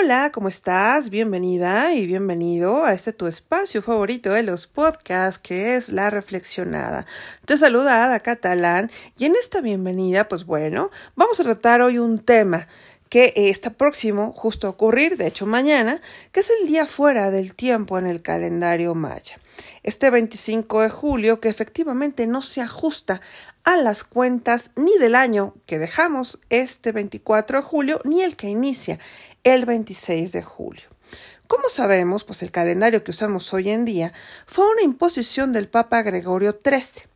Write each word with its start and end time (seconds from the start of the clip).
Hola, 0.00 0.30
¿cómo 0.30 0.46
estás? 0.46 1.10
Bienvenida 1.10 1.92
y 1.92 2.06
bienvenido 2.06 2.84
a 2.84 2.92
este 2.92 3.12
tu 3.12 3.26
espacio 3.26 3.82
favorito 3.82 4.30
de 4.30 4.44
los 4.44 4.68
podcasts 4.68 5.40
que 5.40 5.74
es 5.74 5.88
La 5.88 6.08
Reflexionada. 6.08 7.04
Te 7.46 7.56
saluda 7.56 8.04
Ada 8.04 8.20
Catalán 8.20 8.92
y 9.18 9.24
en 9.24 9.34
esta 9.34 9.60
bienvenida, 9.60 10.28
pues 10.28 10.46
bueno, 10.46 10.90
vamos 11.16 11.40
a 11.40 11.42
tratar 11.42 11.80
hoy 11.82 11.98
un 11.98 12.20
tema 12.20 12.68
que 13.08 13.32
está 13.34 13.70
próximo 13.70 14.32
justo 14.32 14.68
a 14.68 14.70
ocurrir, 14.70 15.16
de 15.16 15.26
hecho 15.26 15.46
mañana, 15.46 15.98
que 16.30 16.40
es 16.40 16.52
el 16.60 16.68
día 16.68 16.86
fuera 16.86 17.32
del 17.32 17.56
tiempo 17.56 17.98
en 17.98 18.06
el 18.06 18.22
calendario 18.22 18.94
maya. 18.94 19.40
Este 19.82 20.10
25 20.10 20.82
de 20.82 20.90
julio 20.90 21.40
que 21.40 21.48
efectivamente 21.48 22.26
no 22.28 22.42
se 22.42 22.60
ajusta 22.60 23.20
a 23.64 23.76
las 23.76 24.04
cuentas 24.04 24.70
ni 24.76 24.96
del 24.98 25.14
año 25.14 25.54
que 25.66 25.78
dejamos 25.78 26.38
este 26.48 26.92
24 26.92 27.58
de 27.58 27.64
julio 27.64 28.00
ni 28.04 28.22
el 28.22 28.36
que 28.36 28.48
inicia 28.48 28.98
el 29.54 29.66
26 29.66 30.32
de 30.32 30.42
julio. 30.42 30.88
Como 31.46 31.68
sabemos, 31.70 32.24
pues 32.24 32.42
el 32.42 32.50
calendario 32.50 33.02
que 33.02 33.10
usamos 33.10 33.52
hoy 33.54 33.70
en 33.70 33.84
día 33.84 34.12
fue 34.46 34.70
una 34.70 34.82
imposición 34.82 35.52
del 35.52 35.68
Papa 35.68 36.02
Gregorio 36.02 36.58
XIII 36.62 37.08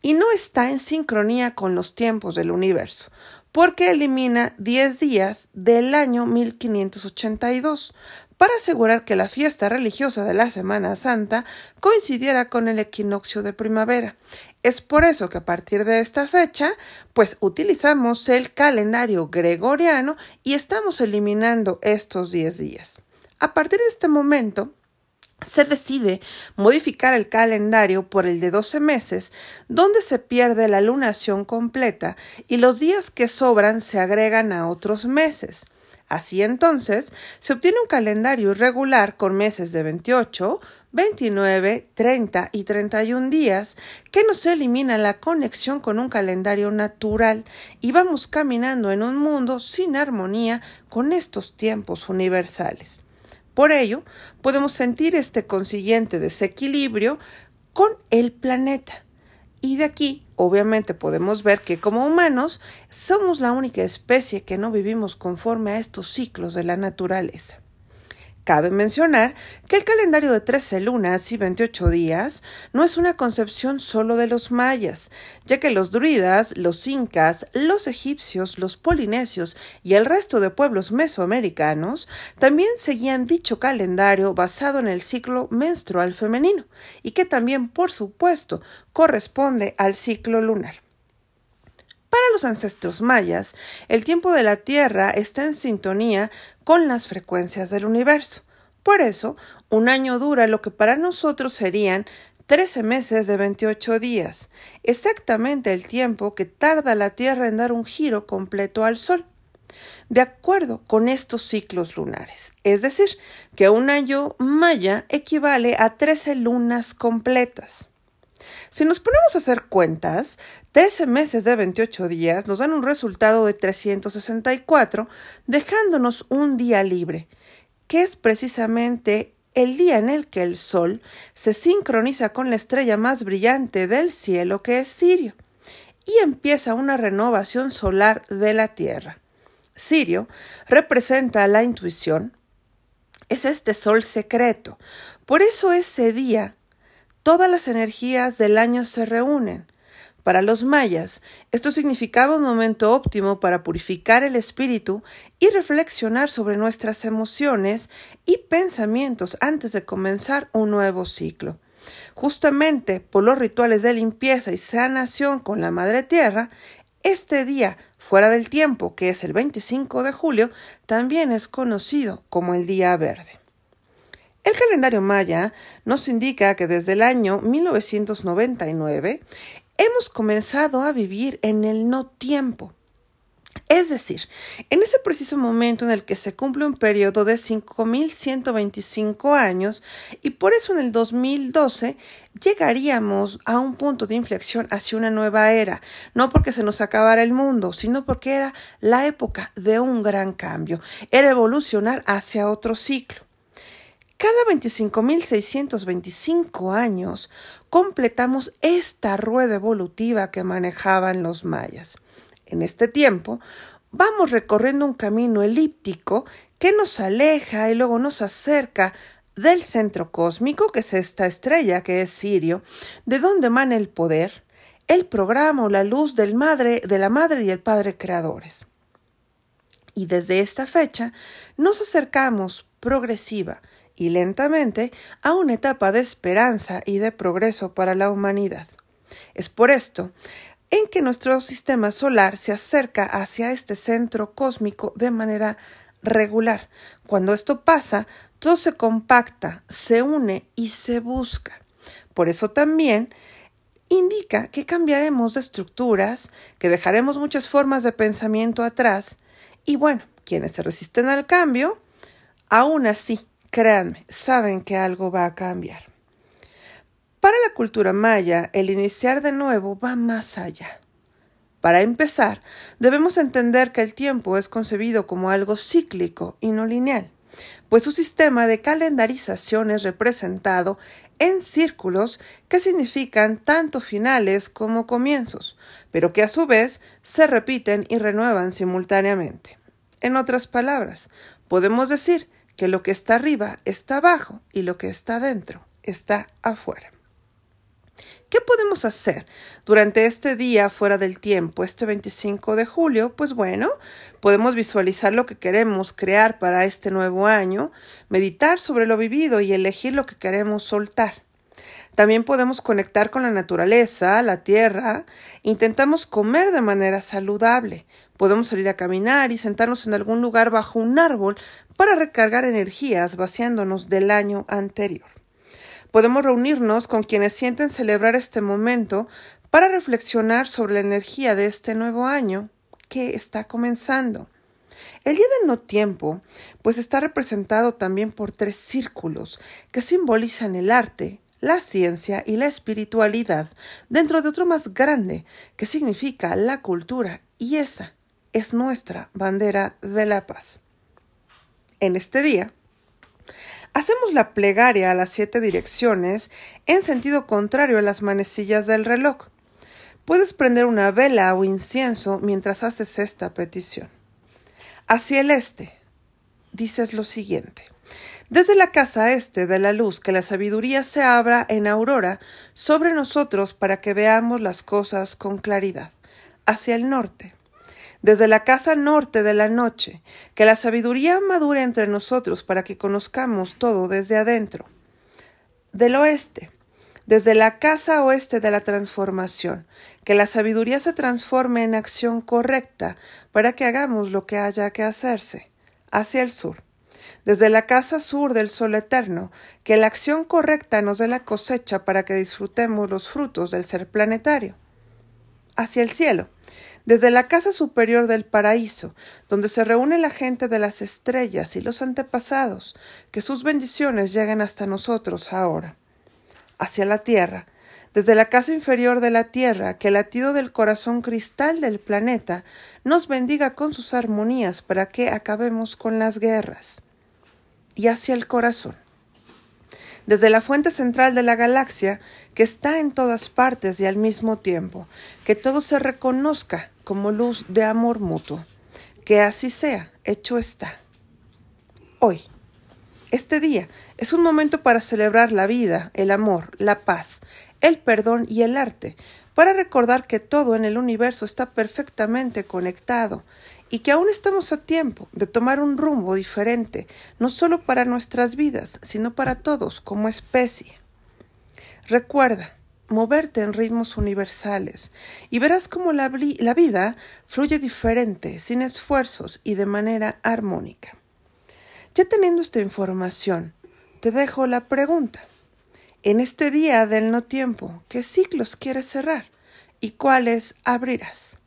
y 0.00 0.14
no 0.14 0.30
está 0.30 0.70
en 0.70 0.78
sincronía 0.78 1.54
con 1.54 1.74
los 1.74 1.94
tiempos 1.94 2.34
del 2.36 2.52
universo, 2.52 3.10
porque 3.50 3.90
elimina 3.90 4.54
10 4.58 5.00
días 5.00 5.48
del 5.54 5.94
año 5.94 6.26
1582 6.26 7.94
para 8.44 8.56
asegurar 8.56 9.06
que 9.06 9.16
la 9.16 9.26
fiesta 9.26 9.70
religiosa 9.70 10.22
de 10.22 10.34
la 10.34 10.50
Semana 10.50 10.96
Santa 10.96 11.46
coincidiera 11.80 12.50
con 12.50 12.68
el 12.68 12.78
equinoccio 12.78 13.42
de 13.42 13.54
primavera. 13.54 14.18
Es 14.62 14.82
por 14.82 15.04
eso 15.04 15.30
que 15.30 15.38
a 15.38 15.46
partir 15.46 15.86
de 15.86 16.00
esta 16.00 16.26
fecha, 16.26 16.74
pues 17.14 17.38
utilizamos 17.40 18.28
el 18.28 18.52
calendario 18.52 19.28
gregoriano 19.28 20.18
y 20.42 20.52
estamos 20.52 21.00
eliminando 21.00 21.78
estos 21.80 22.32
10 22.32 22.58
días. 22.58 23.00
A 23.38 23.54
partir 23.54 23.78
de 23.78 23.86
este 23.88 24.08
momento, 24.08 24.74
se 25.40 25.64
decide 25.64 26.20
modificar 26.54 27.14
el 27.14 27.30
calendario 27.30 28.10
por 28.10 28.26
el 28.26 28.40
de 28.40 28.50
12 28.50 28.78
meses, 28.78 29.32
donde 29.68 30.02
se 30.02 30.18
pierde 30.18 30.68
la 30.68 30.82
lunación 30.82 31.46
completa 31.46 32.18
y 32.46 32.58
los 32.58 32.78
días 32.78 33.10
que 33.10 33.26
sobran 33.26 33.80
se 33.80 34.00
agregan 34.00 34.52
a 34.52 34.68
otros 34.68 35.06
meses. 35.06 35.64
Así 36.08 36.42
entonces, 36.42 37.12
se 37.38 37.54
obtiene 37.54 37.78
un 37.80 37.88
calendario 37.88 38.50
irregular 38.50 39.16
con 39.16 39.34
meses 39.34 39.72
de 39.72 39.82
28, 39.82 40.60
29, 40.92 41.88
30 41.94 42.50
y 42.52 42.64
31 42.64 43.30
días 43.30 43.76
que 44.10 44.22
nos 44.22 44.44
elimina 44.46 44.98
la 44.98 45.18
conexión 45.18 45.80
con 45.80 45.98
un 45.98 46.08
calendario 46.08 46.70
natural 46.70 47.44
y 47.80 47.92
vamos 47.92 48.28
caminando 48.28 48.92
en 48.92 49.02
un 49.02 49.16
mundo 49.16 49.58
sin 49.58 49.96
armonía 49.96 50.60
con 50.88 51.12
estos 51.12 51.56
tiempos 51.56 52.08
universales. 52.08 53.02
Por 53.54 53.72
ello, 53.72 54.02
podemos 54.42 54.72
sentir 54.72 55.14
este 55.14 55.46
consiguiente 55.46 56.18
desequilibrio 56.18 57.18
con 57.72 57.92
el 58.10 58.32
planeta. 58.32 59.03
Y 59.64 59.78
de 59.78 59.84
aquí, 59.84 60.22
obviamente, 60.36 60.92
podemos 60.92 61.42
ver 61.42 61.62
que 61.62 61.80
como 61.80 62.06
humanos 62.06 62.60
somos 62.90 63.40
la 63.40 63.52
única 63.52 63.82
especie 63.82 64.42
que 64.42 64.58
no 64.58 64.70
vivimos 64.70 65.16
conforme 65.16 65.70
a 65.70 65.78
estos 65.78 66.06
ciclos 66.06 66.52
de 66.52 66.64
la 66.64 66.76
naturaleza. 66.76 67.63
Cabe 68.44 68.70
mencionar 68.70 69.34
que 69.68 69.76
el 69.76 69.84
calendario 69.84 70.30
de 70.30 70.42
13 70.42 70.80
lunas 70.80 71.32
y 71.32 71.38
28 71.38 71.88
días 71.88 72.42
no 72.74 72.84
es 72.84 72.98
una 72.98 73.16
concepción 73.16 73.80
solo 73.80 74.18
de 74.18 74.26
los 74.26 74.50
mayas, 74.50 75.10
ya 75.46 75.58
que 75.60 75.70
los 75.70 75.90
druidas, 75.90 76.54
los 76.54 76.86
incas, 76.86 77.46
los 77.54 77.86
egipcios, 77.86 78.58
los 78.58 78.76
polinesios 78.76 79.56
y 79.82 79.94
el 79.94 80.04
resto 80.04 80.40
de 80.40 80.50
pueblos 80.50 80.92
mesoamericanos 80.92 82.06
también 82.38 82.68
seguían 82.76 83.24
dicho 83.24 83.58
calendario 83.58 84.34
basado 84.34 84.78
en 84.78 84.88
el 84.88 85.00
ciclo 85.00 85.48
menstrual 85.50 86.12
femenino, 86.12 86.66
y 87.02 87.12
que 87.12 87.24
también, 87.24 87.70
por 87.70 87.90
supuesto, 87.90 88.60
corresponde 88.92 89.74
al 89.78 89.94
ciclo 89.94 90.42
lunar. 90.42 90.83
Para 92.14 92.32
los 92.32 92.44
ancestros 92.44 93.00
mayas, 93.00 93.56
el 93.88 94.04
tiempo 94.04 94.30
de 94.30 94.44
la 94.44 94.54
Tierra 94.54 95.10
está 95.10 95.44
en 95.46 95.54
sintonía 95.56 96.30
con 96.62 96.86
las 96.86 97.08
frecuencias 97.08 97.70
del 97.70 97.84
universo. 97.84 98.44
Por 98.84 99.00
eso, 99.00 99.36
un 99.68 99.88
año 99.88 100.20
dura 100.20 100.46
lo 100.46 100.62
que 100.62 100.70
para 100.70 100.94
nosotros 100.94 101.54
serían 101.54 102.06
13 102.46 102.84
meses 102.84 103.26
de 103.26 103.36
28 103.36 103.98
días, 103.98 104.50
exactamente 104.84 105.72
el 105.72 105.88
tiempo 105.88 106.36
que 106.36 106.44
tarda 106.44 106.94
la 106.94 107.10
Tierra 107.10 107.48
en 107.48 107.56
dar 107.56 107.72
un 107.72 107.84
giro 107.84 108.28
completo 108.28 108.84
al 108.84 108.96
Sol. 108.96 109.26
De 110.08 110.20
acuerdo 110.20 110.82
con 110.86 111.08
estos 111.08 111.42
ciclos 111.42 111.96
lunares, 111.96 112.52
es 112.62 112.82
decir, 112.82 113.08
que 113.56 113.70
un 113.70 113.90
año 113.90 114.36
maya 114.38 115.04
equivale 115.08 115.74
a 115.80 115.96
13 115.96 116.36
lunas 116.36 116.94
completas. 116.94 117.88
Si 118.70 118.84
nos 118.84 119.00
ponemos 119.00 119.34
a 119.34 119.38
hacer 119.38 119.64
cuentas, 119.64 120.38
13 120.72 121.06
meses 121.06 121.44
de 121.44 121.56
28 121.56 122.08
días 122.08 122.46
nos 122.46 122.58
dan 122.58 122.72
un 122.72 122.82
resultado 122.82 123.46
de 123.46 123.54
364, 123.54 125.08
dejándonos 125.46 126.26
un 126.28 126.56
día 126.56 126.82
libre, 126.82 127.28
que 127.86 128.02
es 128.02 128.16
precisamente 128.16 129.34
el 129.54 129.76
día 129.76 129.98
en 129.98 130.10
el 130.10 130.26
que 130.26 130.42
el 130.42 130.56
Sol 130.56 131.00
se 131.32 131.54
sincroniza 131.54 132.30
con 132.30 132.50
la 132.50 132.56
estrella 132.56 132.96
más 132.96 133.22
brillante 133.22 133.86
del 133.86 134.10
cielo, 134.10 134.62
que 134.62 134.80
es 134.80 134.88
Sirio, 134.88 135.34
y 136.04 136.18
empieza 136.22 136.74
una 136.74 136.96
renovación 136.96 137.70
solar 137.70 138.26
de 138.28 138.52
la 138.52 138.74
Tierra. 138.74 139.20
Sirio 139.76 140.28
representa 140.66 141.46
la 141.46 141.62
intuición, 141.62 142.36
es 143.28 143.44
este 143.44 143.74
sol 143.74 144.02
secreto. 144.02 144.78
Por 145.26 145.42
eso 145.42 145.72
ese 145.72 146.12
día 146.12 146.56
todas 147.24 147.50
las 147.50 147.68
energías 147.68 148.38
del 148.38 148.58
año 148.58 148.84
se 148.84 149.06
reúnen. 149.06 149.66
Para 150.22 150.42
los 150.42 150.62
mayas, 150.62 151.22
esto 151.52 151.72
significaba 151.72 152.36
un 152.36 152.42
momento 152.42 152.92
óptimo 152.92 153.40
para 153.40 153.62
purificar 153.62 154.22
el 154.22 154.36
espíritu 154.36 155.02
y 155.38 155.48
reflexionar 155.48 156.30
sobre 156.30 156.56
nuestras 156.56 157.04
emociones 157.04 157.90
y 158.26 158.38
pensamientos 158.38 159.36
antes 159.40 159.72
de 159.72 159.84
comenzar 159.84 160.48
un 160.52 160.70
nuevo 160.70 161.06
ciclo. 161.06 161.58
Justamente 162.14 163.00
por 163.00 163.24
los 163.24 163.38
rituales 163.38 163.82
de 163.82 163.94
limpieza 163.94 164.52
y 164.52 164.58
sanación 164.58 165.40
con 165.40 165.60
la 165.60 165.70
Madre 165.70 166.02
Tierra, 166.02 166.50
este 167.02 167.44
día 167.46 167.78
fuera 167.98 168.28
del 168.28 168.50
tiempo, 168.50 168.94
que 168.94 169.08
es 169.08 169.24
el 169.24 169.32
25 169.32 170.02
de 170.02 170.12
julio, 170.12 170.50
también 170.86 171.32
es 171.32 171.48
conocido 171.48 172.22
como 172.28 172.54
el 172.54 172.66
Día 172.66 172.94
Verde. 172.98 173.43
El 174.44 174.52
calendario 174.52 175.00
maya 175.00 175.52
nos 175.86 176.06
indica 176.06 176.54
que 176.54 176.66
desde 176.66 176.92
el 176.92 177.00
año 177.00 177.40
1999 177.40 179.22
hemos 179.78 180.10
comenzado 180.10 180.82
a 180.82 180.92
vivir 180.92 181.38
en 181.40 181.64
el 181.64 181.88
no 181.88 182.06
tiempo. 182.06 182.74
Es 183.70 183.88
decir, 183.88 184.28
en 184.68 184.82
ese 184.82 184.98
preciso 184.98 185.38
momento 185.38 185.86
en 185.86 185.90
el 185.92 186.04
que 186.04 186.16
se 186.16 186.34
cumple 186.34 186.66
un 186.66 186.74
periodo 186.74 187.24
de 187.24 187.36
5.125 187.36 189.34
años 189.34 189.82
y 190.20 190.30
por 190.30 190.52
eso 190.52 190.74
en 190.74 190.80
el 190.80 190.92
2012 190.92 191.96
llegaríamos 192.38 193.38
a 193.46 193.58
un 193.58 193.76
punto 193.76 194.06
de 194.06 194.16
inflexión 194.16 194.68
hacia 194.70 194.98
una 194.98 195.08
nueva 195.08 195.52
era, 195.52 195.80
no 196.12 196.28
porque 196.28 196.52
se 196.52 196.64
nos 196.64 196.82
acabara 196.82 197.22
el 197.22 197.32
mundo, 197.32 197.72
sino 197.72 198.04
porque 198.04 198.34
era 198.34 198.52
la 198.80 199.06
época 199.06 199.52
de 199.56 199.80
un 199.80 200.02
gran 200.02 200.34
cambio, 200.34 200.80
era 201.10 201.30
evolucionar 201.30 202.04
hacia 202.06 202.50
otro 202.50 202.74
ciclo. 202.74 203.23
Cada 204.24 204.40
25.625 204.58 206.74
años 206.74 207.28
completamos 207.68 208.54
esta 208.62 209.18
rueda 209.18 209.56
evolutiva 209.56 210.30
que 210.30 210.44
manejaban 210.44 211.22
los 211.22 211.44
mayas. 211.44 211.98
En 212.46 212.62
este 212.62 212.88
tiempo 212.88 213.38
vamos 213.90 214.30
recorriendo 214.30 214.86
un 214.86 214.94
camino 214.94 215.42
elíptico 215.42 216.24
que 216.58 216.72
nos 216.72 217.00
aleja 217.00 217.70
y 217.70 217.74
luego 217.74 217.98
nos 217.98 218.22
acerca 218.22 218.94
del 219.36 219.62
centro 219.62 220.10
cósmico, 220.10 220.72
que 220.72 220.80
es 220.80 220.94
esta 220.94 221.26
estrella 221.26 221.82
que 221.82 222.00
es 222.00 222.08
Sirio, 222.08 222.62
de 223.04 223.18
donde 223.18 223.48
emana 223.48 223.76
el 223.76 223.90
poder, 223.90 224.42
el 224.88 225.04
programa 225.04 225.64
o 225.64 225.68
la 225.68 225.84
luz 225.84 226.14
del 226.14 226.34
madre, 226.34 226.80
de 226.82 226.98
la 226.98 227.10
madre 227.10 227.42
y 227.42 227.50
el 227.50 227.60
padre 227.60 227.98
creadores. 227.98 228.64
Y 229.94 230.06
desde 230.06 230.40
esta 230.40 230.66
fecha 230.66 231.12
nos 231.58 231.82
acercamos 231.82 232.66
progresiva 232.80 233.60
y 233.96 234.10
lentamente 234.10 234.92
a 235.22 235.34
una 235.34 235.54
etapa 235.54 235.92
de 235.92 236.00
esperanza 236.00 236.80
y 236.84 236.98
de 236.98 237.12
progreso 237.12 237.74
para 237.74 237.94
la 237.94 238.10
humanidad. 238.10 238.68
Es 239.34 239.48
por 239.48 239.70
esto 239.70 240.10
en 240.70 240.88
que 240.88 241.02
nuestro 241.02 241.40
sistema 241.40 241.90
solar 241.90 242.36
se 242.36 242.52
acerca 242.52 243.04
hacia 243.04 243.52
este 243.52 243.76
centro 243.76 244.34
cósmico 244.34 244.92
de 244.96 245.10
manera 245.10 245.56
regular. 246.02 246.68
Cuando 247.06 247.32
esto 247.32 247.64
pasa, 247.64 248.06
todo 248.38 248.56
se 248.56 248.72
compacta, 248.72 249.62
se 249.68 250.02
une 250.02 250.48
y 250.56 250.68
se 250.68 251.00
busca. 251.00 251.60
Por 252.12 252.28
eso 252.28 252.50
también 252.50 253.10
indica 253.88 254.48
que 254.48 254.66
cambiaremos 254.66 255.34
de 255.34 255.40
estructuras, 255.40 256.30
que 256.58 256.68
dejaremos 256.68 257.18
muchas 257.18 257.48
formas 257.48 257.82
de 257.82 257.92
pensamiento 257.92 258.62
atrás 258.62 259.18
y 259.64 259.76
bueno, 259.76 260.02
quienes 260.24 260.52
se 260.52 260.62
resisten 260.62 261.06
al 261.06 261.26
cambio, 261.26 261.78
Aún 262.56 262.86
así, 262.86 263.26
créanme, 263.54 264.04
saben 264.08 264.62
que 264.62 264.76
algo 264.76 265.12
va 265.12 265.26
a 265.26 265.36
cambiar. 265.36 265.84
Para 267.20 267.36
la 267.46 267.54
cultura 267.54 267.92
maya, 267.92 268.50
el 268.52 268.68
iniciar 268.68 269.22
de 269.22 269.30
nuevo 269.30 269.78
va 269.78 269.94
más 269.94 270.38
allá. 270.38 270.80
Para 271.60 271.80
empezar, 271.80 272.40
debemos 272.80 273.16
entender 273.16 273.70
que 273.70 273.82
el 273.82 273.94
tiempo 273.94 274.38
es 274.38 274.48
concebido 274.48 275.06
como 275.06 275.30
algo 275.30 275.54
cíclico 275.54 276.36
y 276.40 276.50
no 276.50 276.66
lineal, 276.66 277.12
pues 277.68 277.84
su 277.84 277.92
sistema 277.92 278.48
de 278.48 278.60
calendarización 278.60 279.70
es 279.70 279.84
representado 279.84 280.76
en 281.20 281.40
círculos 281.40 282.18
que 282.48 282.58
significan 282.58 283.38
tanto 283.38 283.80
finales 283.80 284.48
como 284.48 284.88
comienzos, 284.88 285.56
pero 285.92 286.12
que 286.12 286.24
a 286.24 286.28
su 286.28 286.48
vez 286.48 286.80
se 287.02 287.28
repiten 287.28 287.86
y 287.88 287.98
renuevan 287.98 288.50
simultáneamente. 288.50 289.58
En 290.00 290.16
otras 290.16 290.48
palabras, 290.48 291.08
podemos 291.46 291.88
decir 291.88 292.28
que 292.56 292.68
lo 292.68 292.82
que 292.82 292.90
está 292.90 293.16
arriba 293.16 293.58
está 293.64 293.98
abajo 293.98 294.40
y 294.52 294.62
lo 294.62 294.78
que 294.78 294.88
está 294.88 295.20
dentro 295.20 295.66
está 295.82 296.28
afuera. 296.42 296.90
¿Qué 298.28 298.40
podemos 298.40 298.84
hacer 298.84 299.26
durante 299.64 300.06
este 300.06 300.34
día 300.34 300.68
fuera 300.68 300.98
del 300.98 301.20
tiempo, 301.20 301.62
este 301.62 301.86
25 301.86 302.56
de 302.56 302.66
julio? 302.66 303.14
Pues 303.14 303.34
bueno, 303.34 303.70
podemos 304.18 304.56
visualizar 304.56 305.14
lo 305.14 305.24
que 305.24 305.36
queremos 305.36 305.92
crear 305.92 306.40
para 306.40 306.64
este 306.64 306.90
nuevo 306.90 307.28
año, 307.28 307.70
meditar 308.08 308.58
sobre 308.58 308.86
lo 308.86 308.96
vivido 308.96 309.40
y 309.40 309.52
elegir 309.52 309.92
lo 309.92 310.04
que 310.04 310.16
queremos 310.16 310.64
soltar. 310.64 311.23
También 311.94 312.24
podemos 312.24 312.60
conectar 312.60 313.10
con 313.10 313.22
la 313.22 313.30
naturaleza, 313.30 314.20
la 314.22 314.42
tierra, 314.42 315.04
intentamos 315.42 316.06
comer 316.06 316.50
de 316.50 316.60
manera 316.60 317.00
saludable, 317.00 317.86
podemos 318.16 318.48
salir 318.48 318.68
a 318.68 318.74
caminar 318.74 319.30
y 319.30 319.38
sentarnos 319.38 319.86
en 319.86 319.94
algún 319.94 320.20
lugar 320.20 320.50
bajo 320.50 320.80
un 320.80 320.98
árbol 320.98 321.36
para 321.76 321.94
recargar 321.94 322.44
energías 322.44 323.14
vaciándonos 323.14 323.88
del 323.88 324.10
año 324.10 324.44
anterior. 324.48 325.08
Podemos 325.92 326.24
reunirnos 326.24 326.88
con 326.88 327.04
quienes 327.04 327.32
sienten 327.32 327.70
celebrar 327.70 328.16
este 328.16 328.40
momento 328.40 329.06
para 329.50 329.68
reflexionar 329.68 330.48
sobre 330.48 330.74
la 330.74 330.80
energía 330.80 331.36
de 331.36 331.46
este 331.46 331.76
nuevo 331.76 332.06
año 332.06 332.50
que 332.88 333.14
está 333.14 333.44
comenzando. 333.44 334.28
El 335.04 335.14
día 335.14 335.26
del 335.38 335.46
no 335.46 335.60
tiempo, 335.60 336.22
pues 336.62 336.78
está 336.78 336.98
representado 336.98 337.74
también 337.74 338.10
por 338.10 338.32
tres 338.32 338.56
círculos 338.56 339.38
que 339.70 339.80
simbolizan 339.80 340.56
el 340.56 340.72
arte, 340.72 341.20
la 341.44 341.60
ciencia 341.60 342.24
y 342.26 342.36
la 342.36 342.46
espiritualidad 342.46 343.48
dentro 343.90 344.22
de 344.22 344.30
otro 344.30 344.46
más 344.46 344.72
grande 344.72 345.26
que 345.56 345.66
significa 345.66 346.36
la 346.36 346.62
cultura 346.62 347.20
y 347.38 347.56
esa 347.56 347.94
es 348.32 348.54
nuestra 348.54 349.10
bandera 349.12 349.76
de 349.82 350.06
la 350.06 350.26
paz. 350.26 350.60
En 351.80 351.96
este 351.96 352.22
día, 352.22 352.50
Hacemos 353.76 354.12
la 354.12 354.34
plegaria 354.34 354.92
a 354.92 354.94
las 354.94 355.10
siete 355.10 355.40
direcciones 355.40 356.30
en 356.66 356.80
sentido 356.80 357.26
contrario 357.26 357.76
a 357.76 357.82
las 357.82 358.02
manecillas 358.02 358.68
del 358.68 358.84
reloj. 358.84 359.26
Puedes 360.04 360.32
prender 360.32 360.66
una 360.66 360.92
vela 360.92 361.34
o 361.34 361.42
incienso 361.42 362.20
mientras 362.20 362.62
haces 362.62 363.00
esta 363.00 363.34
petición. 363.34 363.88
Hacia 364.86 365.22
el 365.22 365.32
este, 365.32 365.76
dices 366.52 366.94
lo 366.94 367.02
siguiente. 367.02 367.73
Desde 368.34 368.56
la 368.56 368.72
casa 368.72 369.12
este 369.12 369.46
de 369.46 369.60
la 369.60 369.72
luz, 369.72 370.00
que 370.00 370.10
la 370.10 370.20
sabiduría 370.20 370.82
se 370.82 371.04
abra 371.04 371.46
en 371.48 371.68
aurora 371.68 372.18
sobre 372.52 372.92
nosotros 372.92 373.54
para 373.54 373.80
que 373.80 373.94
veamos 373.94 374.40
las 374.40 374.64
cosas 374.64 375.14
con 375.14 375.38
claridad. 375.38 375.92
Hacia 376.44 376.74
el 376.74 376.90
norte 376.90 377.32
desde 378.02 378.26
la 378.26 378.42
casa 378.42 378.74
norte 378.74 379.22
de 379.22 379.34
la 379.34 379.48
noche, 379.48 380.02
que 380.34 380.44
la 380.46 380.56
sabiduría 380.56 381.20
madure 381.20 381.62
entre 381.62 381.86
nosotros 381.86 382.42
para 382.42 382.64
que 382.64 382.76
conozcamos 382.76 383.54
todo 383.54 383.86
desde 383.86 384.16
adentro. 384.16 384.66
Del 385.72 385.94
oeste, 385.94 386.50
desde 387.06 387.36
la 387.36 387.60
casa 387.60 388.02
oeste 388.02 388.40
de 388.40 388.50
la 388.50 388.62
transformación, 388.62 389.64
que 390.02 390.14
la 390.14 390.26
sabiduría 390.26 390.80
se 390.80 390.92
transforme 390.92 391.62
en 391.62 391.76
acción 391.76 392.20
correcta 392.20 392.96
para 393.30 393.52
que 393.52 393.64
hagamos 393.64 394.10
lo 394.10 394.26
que 394.26 394.38
haya 394.38 394.70
que 394.70 394.82
hacerse. 394.82 395.52
Hacia 395.92 396.22
el 396.22 396.32
sur, 396.32 396.64
desde 397.24 397.48
la 397.48 397.62
casa 397.62 398.00
sur 398.00 398.34
del 398.34 398.50
sol 398.50 398.74
eterno, 398.74 399.30
que 399.62 399.76
la 399.76 399.86
acción 399.86 400.24
correcta 400.24 400.82
nos 400.82 400.98
dé 400.98 401.08
la 401.08 401.24
cosecha 401.24 401.84
para 401.84 402.04
que 402.04 402.14
disfrutemos 402.14 402.90
los 402.90 403.08
frutos 403.08 403.50
del 403.50 403.64
ser 403.64 403.88
planetario. 403.88 404.56
Hacia 405.56 405.82
el 405.82 405.90
cielo, 405.90 406.28
desde 406.84 407.10
la 407.10 407.28
casa 407.28 407.52
superior 407.52 408.06
del 408.06 408.24
paraíso, 408.24 408.94
donde 409.28 409.48
se 409.48 409.64
reúne 409.64 409.98
la 409.98 410.10
gente 410.10 410.48
de 410.48 410.58
las 410.58 410.82
estrellas 410.82 411.56
y 411.56 411.60
los 411.60 411.80
antepasados, 411.80 412.76
que 413.10 413.22
sus 413.22 413.42
bendiciones 413.42 414.12
lleguen 414.12 414.40
hasta 414.40 414.66
nosotros 414.66 415.32
ahora. 415.32 415.76
Hacia 416.58 416.84
la 416.84 416.98
tierra, 416.98 417.46
desde 417.94 418.14
la 418.14 418.26
casa 418.26 418.52
inferior 418.52 419.00
de 419.00 419.10
la 419.10 419.24
tierra, 419.24 419.78
que 419.78 419.88
el 419.88 419.94
latido 419.94 420.32
del 420.32 420.52
corazón 420.52 421.00
cristal 421.00 421.60
del 421.60 421.78
planeta 421.78 422.44
nos 422.82 423.08
bendiga 423.08 423.54
con 423.54 423.72
sus 423.72 423.94
armonías 423.94 424.62
para 424.62 424.86
que 424.86 425.08
acabemos 425.10 425.76
con 425.76 425.98
las 425.98 426.18
guerras. 426.18 426.83
Y 427.74 427.88
hacia 427.88 428.14
el 428.14 428.26
corazón 428.26 428.76
desde 430.06 430.30
la 430.30 430.40
fuente 430.40 430.70
central 430.70 431.14
de 431.14 431.22
la 431.22 431.36
galaxia, 431.36 432.00
que 432.34 432.42
está 432.42 432.78
en 432.78 432.92
todas 432.92 433.28
partes 433.28 433.80
y 433.80 433.86
al 433.86 433.96
mismo 433.96 434.38
tiempo, 434.38 434.86
que 435.24 435.34
todo 435.34 435.60
se 435.60 435.78
reconozca 435.78 436.70
como 436.84 437.10
luz 437.10 437.46
de 437.48 437.64
amor 437.64 438.00
mutuo. 438.00 438.44
Que 439.04 439.20
así 439.20 439.50
sea, 439.50 439.90
hecho 440.04 440.38
está. 440.38 440.76
Hoy, 441.98 442.22
este 443.10 443.40
día, 443.40 443.68
es 443.96 444.12
un 444.12 444.22
momento 444.22 444.62
para 444.62 444.80
celebrar 444.80 445.32
la 445.32 445.46
vida, 445.46 445.90
el 445.94 446.10
amor, 446.10 446.50
la 446.58 446.84
paz, 446.84 447.20
el 447.60 447.78
perdón 447.78 448.26
y 448.28 448.42
el 448.42 448.56
arte, 448.56 448.96
para 449.34 449.52
recordar 449.52 450.06
que 450.06 450.20
todo 450.20 450.54
en 450.54 450.64
el 450.64 450.78
universo 450.78 451.24
está 451.24 451.50
perfectamente 451.50 452.44
conectado 452.44 453.24
y 453.68 453.80
que 453.80 453.92
aún 453.92 454.08
estamos 454.08 454.52
a 454.52 454.58
tiempo 454.58 455.08
de 455.12 455.26
tomar 455.26 455.60
un 455.60 455.76
rumbo 455.76 456.14
diferente, 456.14 456.86
no 457.18 457.28
solo 457.28 457.62
para 457.62 457.84
nuestras 457.84 458.36
vidas, 458.36 458.78
sino 458.82 459.14
para 459.14 459.36
todos 459.36 459.80
como 459.80 460.08
especie. 460.08 460.74
Recuerda, 461.88 462.56
moverte 462.88 463.42
en 463.42 463.52
ritmos 463.52 463.96
universales 463.96 464.92
y 465.30 465.38
verás 465.38 465.68
cómo 465.68 465.92
la, 465.92 466.08
vida 466.08 466.96
fluye 467.26 467.58
diferente, 467.58 468.38
sin 468.38 468.62
esfuerzos 468.62 469.40
y 469.42 469.54
de 469.54 469.66
manera 469.66 470.18
armónica. 470.22 470.96
Ya 471.94 472.04
teniendo 472.04 472.42
esta 472.42 472.60
información, 472.60 473.54
te 474.00 474.10
dejo 474.10 474.46
la 474.46 474.68
pregunta. 474.68 475.24
En 476.06 476.20
este 476.20 476.50
día 476.50 476.86
del 476.86 477.10
no 477.10 477.24
tiempo, 477.24 477.82
¿qué 477.88 478.02
ciclos 478.02 478.56
quieres 478.56 478.84
cerrar 478.84 479.24
y 479.80 479.92
cuáles 479.92 480.54
abrirás? 480.62 481.38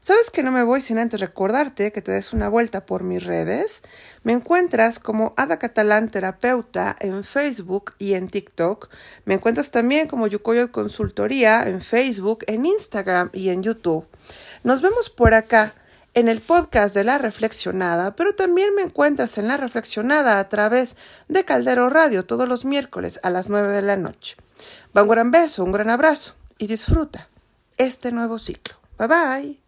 Sabes 0.00 0.30
que 0.30 0.42
no 0.42 0.50
me 0.50 0.62
voy 0.62 0.80
sin 0.80 0.98
antes 0.98 1.20
recordarte 1.20 1.92
que 1.92 2.00
te 2.00 2.12
des 2.12 2.32
una 2.32 2.48
vuelta 2.48 2.86
por 2.86 3.02
mis 3.02 3.22
redes. 3.22 3.82
Me 4.22 4.32
encuentras 4.32 4.98
como 4.98 5.34
Ada 5.36 5.58
Catalán 5.58 6.10
Terapeuta 6.10 6.96
en 6.98 7.22
Facebook 7.22 7.92
y 7.98 8.14
en 8.14 8.30
TikTok. 8.30 8.88
Me 9.26 9.34
encuentras 9.34 9.70
también 9.70 10.08
como 10.08 10.26
Yukoyo 10.26 10.72
Consultoría 10.72 11.68
en 11.68 11.82
Facebook, 11.82 12.44
en 12.46 12.64
Instagram 12.64 13.28
y 13.34 13.50
en 13.50 13.62
YouTube. 13.62 14.06
Nos 14.64 14.80
vemos 14.80 15.10
por 15.10 15.34
acá 15.34 15.74
en 16.14 16.28
el 16.28 16.40
podcast 16.40 16.94
de 16.94 17.04
La 17.04 17.18
Reflexionada, 17.18 18.16
pero 18.16 18.34
también 18.34 18.74
me 18.74 18.82
encuentras 18.82 19.38
en 19.38 19.48
La 19.48 19.56
Reflexionada 19.56 20.38
a 20.38 20.48
través 20.48 20.96
de 21.28 21.44
Caldero 21.44 21.88
Radio 21.90 22.26
todos 22.26 22.48
los 22.48 22.64
miércoles 22.64 23.20
a 23.22 23.30
las 23.30 23.48
9 23.48 23.68
de 23.68 23.82
la 23.82 23.96
noche. 23.96 24.36
Va 24.96 25.02
un 25.02 25.08
gran 25.08 25.30
beso, 25.30 25.64
un 25.64 25.72
gran 25.72 25.90
abrazo 25.90 26.34
y 26.58 26.66
disfruta 26.66 27.28
este 27.76 28.12
nuevo 28.12 28.38
ciclo. 28.38 28.74
Bye 28.98 29.08
bye. 29.08 29.59